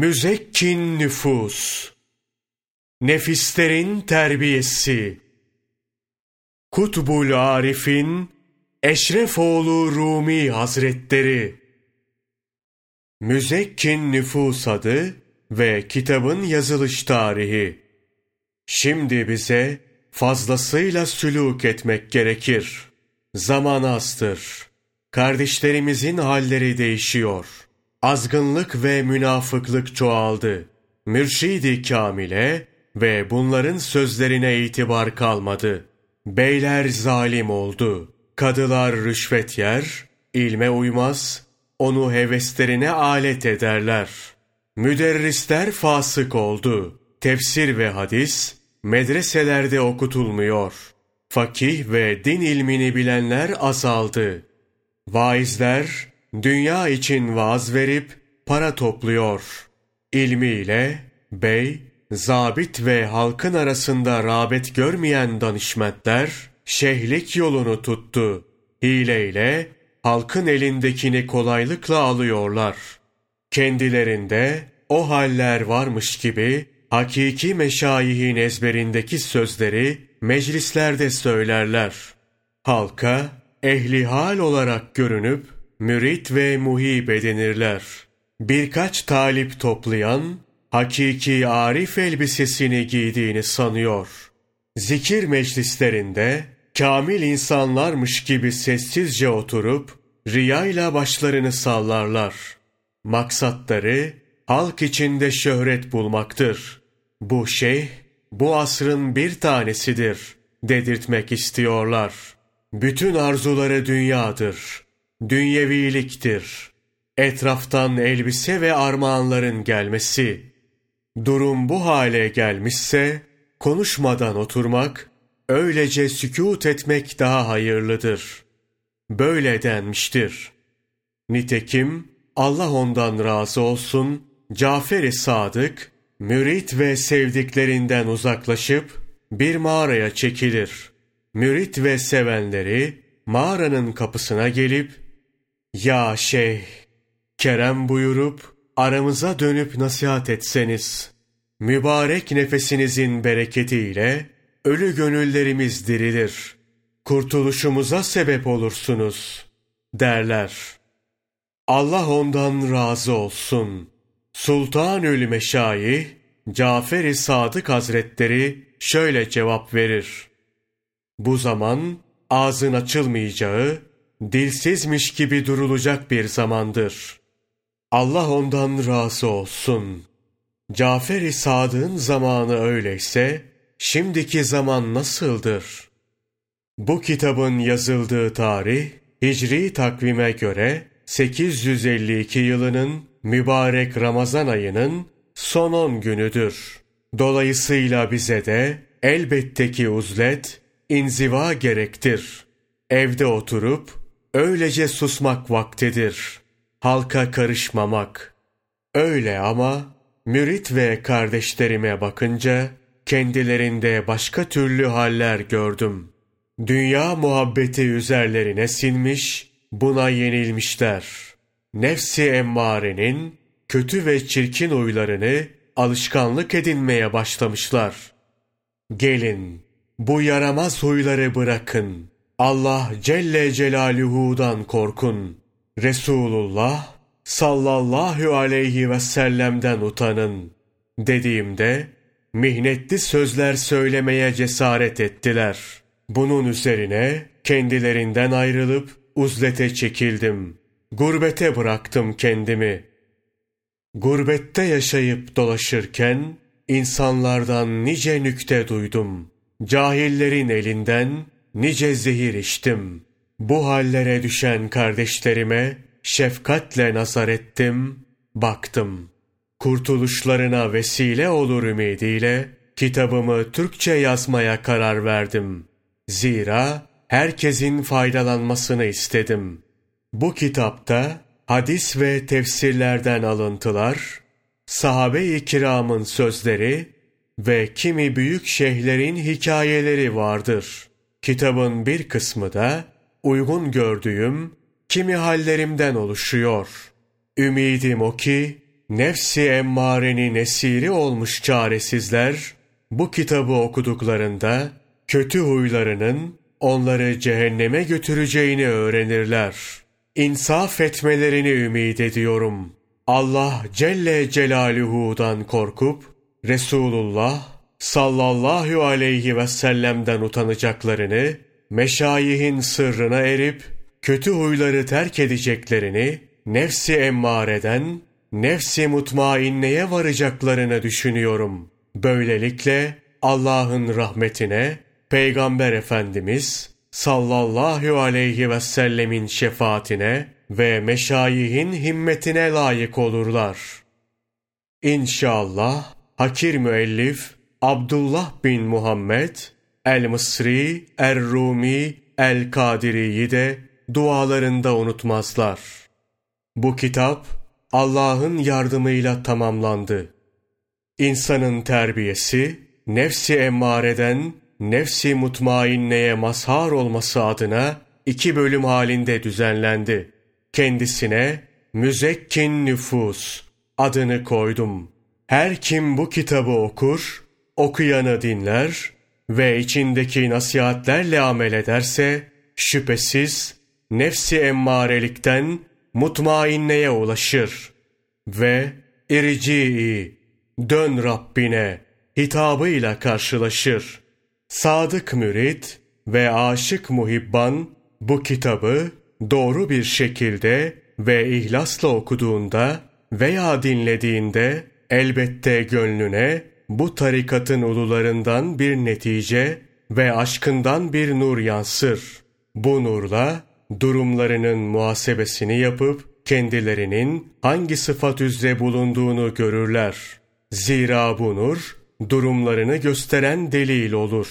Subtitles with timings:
[0.00, 1.90] Müzekkin nüfus,
[3.00, 5.20] nefislerin terbiyesi,
[6.70, 8.30] Kutbul Arif'in
[8.82, 11.54] Eşrefoğlu Rumi Hazretleri,
[13.20, 15.16] Müzekkin nüfus adı
[15.50, 17.80] ve kitabın yazılış tarihi.
[18.66, 19.80] Şimdi bize
[20.10, 22.90] fazlasıyla sülûk etmek gerekir.
[23.34, 24.66] Zaman azdır.
[25.10, 27.69] Kardeşlerimizin halleri değişiyor.
[28.02, 30.68] Azgınlık ve münafıklık çoğaldı.
[31.06, 35.84] Mürşidi Kamil'e ve bunların sözlerine itibar kalmadı.
[36.26, 38.12] Beyler zalim oldu.
[38.36, 40.04] Kadılar rüşvet yer,
[40.34, 41.46] ilme uymaz,
[41.78, 44.08] onu heveslerine alet ederler.
[44.76, 47.00] Müderrisler fasık oldu.
[47.20, 50.72] Tefsir ve hadis medreselerde okutulmuyor.
[51.28, 54.46] Fakih ve din ilmini bilenler azaldı.
[55.08, 56.09] Vaizler
[56.42, 58.16] dünya için vaaz verip
[58.46, 59.68] para topluyor.
[60.12, 60.98] İlmiyle
[61.32, 66.30] bey, zabit ve halkın arasında rağbet görmeyen danışmentler
[66.64, 68.44] şehlik yolunu tuttu.
[68.82, 69.68] Hileyle
[70.02, 72.76] halkın elindekini kolaylıkla alıyorlar.
[73.50, 81.94] Kendilerinde o haller varmış gibi hakiki meşayihin ezberindeki sözleri meclislerde söylerler.
[82.62, 83.28] Halka
[83.62, 87.82] ehli hal olarak görünüp mürit ve muhib edinirler.
[88.40, 90.36] Birkaç talip toplayan
[90.70, 94.08] hakiki arif elbisesini giydiğini sanıyor.
[94.76, 96.44] Zikir meclislerinde
[96.78, 99.90] kamil insanlarmış gibi sessizce oturup
[100.28, 102.34] riyayla başlarını sallarlar.
[103.04, 104.12] Maksatları
[104.46, 106.82] halk içinde şöhret bulmaktır.
[107.20, 107.88] Bu şeyh
[108.32, 110.18] bu asrın bir tanesidir
[110.62, 112.14] dedirtmek istiyorlar.
[112.72, 114.89] Bütün arzuları dünyadır.
[115.28, 116.70] Dünyeviliktir.
[117.16, 120.52] Etraftan elbise ve armağanların gelmesi.
[121.24, 123.22] Durum bu hale gelmişse
[123.60, 125.10] konuşmadan oturmak,
[125.48, 128.44] öylece sükût etmek daha hayırlıdır.
[129.10, 130.50] Böyle denmiştir.
[131.28, 139.02] Nitekim Allah ondan razı olsun, Cafer-i Sadık, mürit ve sevdiklerinden uzaklaşıp
[139.32, 140.90] bir mağaraya çekilir.
[141.34, 144.99] Mürit ve sevenleri mağaranın kapısına gelip,
[145.74, 146.62] ''Ya şeyh,
[147.38, 151.10] kerem buyurup aramıza dönüp nasihat etseniz,
[151.60, 154.30] mübarek nefesinizin bereketiyle
[154.64, 156.56] ölü gönüllerimiz dirilir,
[157.04, 159.50] kurtuluşumuza sebep olursunuz.''
[159.94, 160.52] derler.
[161.66, 163.90] Allah ondan razı olsun.
[164.32, 166.06] Sultanül Meşayih,
[166.52, 170.28] Cafer-i Sadık Hazretleri şöyle cevap verir.
[171.18, 171.98] Bu zaman
[172.30, 173.82] ağzın açılmayacağı,
[174.22, 177.20] dilsizmiş gibi durulacak bir zamandır.
[177.90, 180.02] Allah ondan razı olsun.
[180.72, 183.42] Cafer-i Sadık'ın zamanı öyleyse,
[183.78, 185.64] şimdiki zaman nasıldır?
[186.78, 188.90] Bu kitabın yazıldığı tarih,
[189.22, 196.80] Hicri takvime göre 852 yılının mübarek Ramazan ayının son on günüdür.
[197.18, 202.44] Dolayısıyla bize de elbette ki uzlet, inziva gerektir.
[202.90, 203.99] Evde oturup
[204.34, 206.40] öylece susmak vaktidir.
[206.80, 208.34] Halka karışmamak.
[208.94, 209.94] Öyle ama
[210.26, 212.70] mürit ve kardeşlerime bakınca
[213.06, 216.12] kendilerinde başka türlü haller gördüm.
[216.66, 221.04] Dünya muhabbeti üzerlerine sinmiş, buna yenilmişler.
[221.74, 228.12] Nefsi emmarenin kötü ve çirkin huylarını alışkanlık edinmeye başlamışlar.
[228.96, 229.62] Gelin,
[229.98, 232.09] bu yaramaz huyları bırakın.
[232.40, 235.36] Allah Celle Celaluhu'dan korkun.
[235.82, 240.50] Resulullah sallallahu aleyhi ve sellem'den utanın.
[240.98, 241.86] Dediğimde
[242.32, 245.58] mihnetli sözler söylemeye cesaret ettiler.
[246.08, 250.58] Bunun üzerine kendilerinden ayrılıp uzlete çekildim.
[250.92, 252.84] Gurbete bıraktım kendimi.
[253.94, 256.36] Gurbette yaşayıp dolaşırken
[256.68, 259.30] insanlardan nice nükte duydum.
[259.64, 261.10] Cahillerin elinden
[261.54, 263.04] nice zehir içtim.
[263.38, 267.98] Bu hallere düşen kardeşlerime şefkatle nazar ettim,
[268.34, 269.10] baktım.
[269.58, 275.64] Kurtuluşlarına vesile olur ümidiyle kitabımı Türkçe yazmaya karar verdim.
[276.08, 279.62] Zira herkesin faydalanmasını istedim.
[280.12, 284.20] Bu kitapta hadis ve tefsirlerden alıntılar,
[284.66, 286.88] sahabe-i kiramın sözleri
[287.38, 290.89] ve kimi büyük şeyhlerin hikayeleri vardır.
[291.22, 292.84] Kitabın bir kısmı da
[293.22, 294.52] uygun gördüğüm
[294.88, 296.68] kimi hallerimden oluşuyor.
[297.38, 298.58] Ümidim o ki
[298.90, 302.54] nefsi emmarenin esiri olmuş çaresizler,
[302.90, 304.68] bu kitabı okuduklarında
[305.06, 309.56] kötü huylarının onları cehenneme götüreceğini öğrenirler.
[310.14, 312.72] İnsaf etmelerini ümit ediyorum.
[313.06, 316.04] Allah Celle Celaluhu'dan korkup,
[316.44, 321.36] Resulullah sallallahu aleyhi ve sellem'den utanacaklarını,
[321.70, 323.62] meşayihin sırrına erip,
[324.02, 328.00] kötü huyları terk edeceklerini, nefsi emmareden,
[328.32, 331.70] nefsi mutmainneye varacaklarını düşünüyorum.
[331.94, 334.78] Böylelikle Allah'ın rahmetine,
[335.08, 343.58] Peygamber Efendimiz sallallahu aleyhi ve sellemin şefaatine ve meşayihin himmetine layık olurlar.
[344.82, 349.36] İnşallah hakir müellif Abdullah bin Muhammed
[349.84, 353.58] El-Mısri, Er-Rumi, El-Kadiri'yi de
[353.94, 355.60] dualarında unutmazlar.
[356.56, 357.26] Bu kitap
[357.72, 360.14] Allah'ın yardımıyla tamamlandı.
[360.98, 367.76] İnsanın terbiyesi, nefsi emmareden nefsi mutmainneye mazhar olması adına
[368.06, 370.10] iki bölüm halinde düzenlendi.
[370.52, 371.40] Kendisine
[371.72, 373.42] Müzekkin Nüfus
[373.78, 374.88] adını koydum.
[375.26, 377.29] Her kim bu kitabı okur,
[377.60, 378.90] okuyanı dinler
[379.30, 382.22] ve içindeki nasihatlerle amel ederse,
[382.56, 383.56] şüphesiz
[383.90, 385.58] nefsi emmarelikten
[385.94, 387.72] mutmainneye ulaşır
[388.28, 388.72] ve
[389.08, 390.18] irci'i,
[390.68, 391.80] dön Rabbine
[392.18, 394.00] hitabıyla karşılaşır.
[394.48, 397.70] Sadık mürit ve aşık muhibban
[398.00, 398.90] bu kitabı
[399.30, 402.80] doğru bir şekilde ve ihlasla okuduğunda
[403.12, 409.58] veya dinlediğinde elbette gönlüne bu tarikatın ulularından bir netice
[409.90, 412.22] ve aşkından bir nur yansır.
[412.54, 413.42] Bu nurla
[413.80, 419.96] durumlarının muhasebesini yapıp kendilerinin hangi sıfat üzere bulunduğunu görürler.
[420.52, 421.76] Zira bu nur
[422.08, 424.28] durumlarını gösteren delil olur.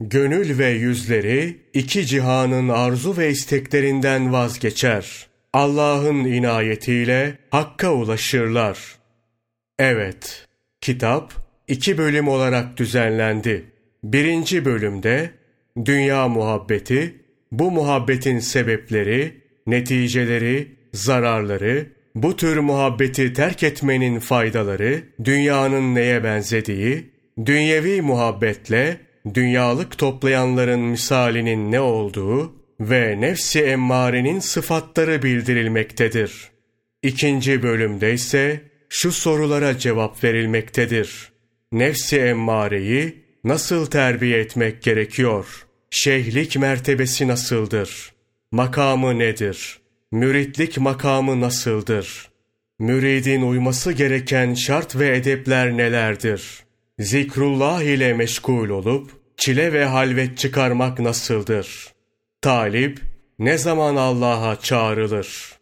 [0.00, 5.26] Gönül ve yüzleri iki cihanın arzu ve isteklerinden vazgeçer.
[5.52, 8.78] Allah'ın inayetiyle Hakk'a ulaşırlar.
[9.78, 10.46] Evet,
[10.80, 13.64] kitap iki bölüm olarak düzenlendi.
[14.04, 15.30] Birinci bölümde
[15.84, 17.14] dünya muhabbeti,
[17.52, 27.10] bu muhabbetin sebepleri, neticeleri, zararları, bu tür muhabbeti terk etmenin faydaları, dünyanın neye benzediği,
[27.46, 28.96] dünyevi muhabbetle
[29.34, 36.50] dünyalık toplayanların misalinin ne olduğu ve nefsi emmarenin sıfatları bildirilmektedir.
[37.02, 41.35] İkinci bölümde ise şu sorulara cevap verilmektedir.
[41.72, 45.66] Nefsi emmareyi nasıl terbiye etmek gerekiyor?
[45.90, 48.12] Şeyhlik mertebesi nasıldır?
[48.52, 49.78] Makamı nedir?
[50.12, 52.28] Müritlik makamı nasıldır?
[52.78, 56.64] Müridin uyması gereken şart ve edepler nelerdir?
[56.98, 61.92] Zikrullah ile meşgul olup çile ve halvet çıkarmak nasıldır?
[62.42, 63.00] Talip
[63.38, 65.55] ne zaman Allah'a çağrılır?''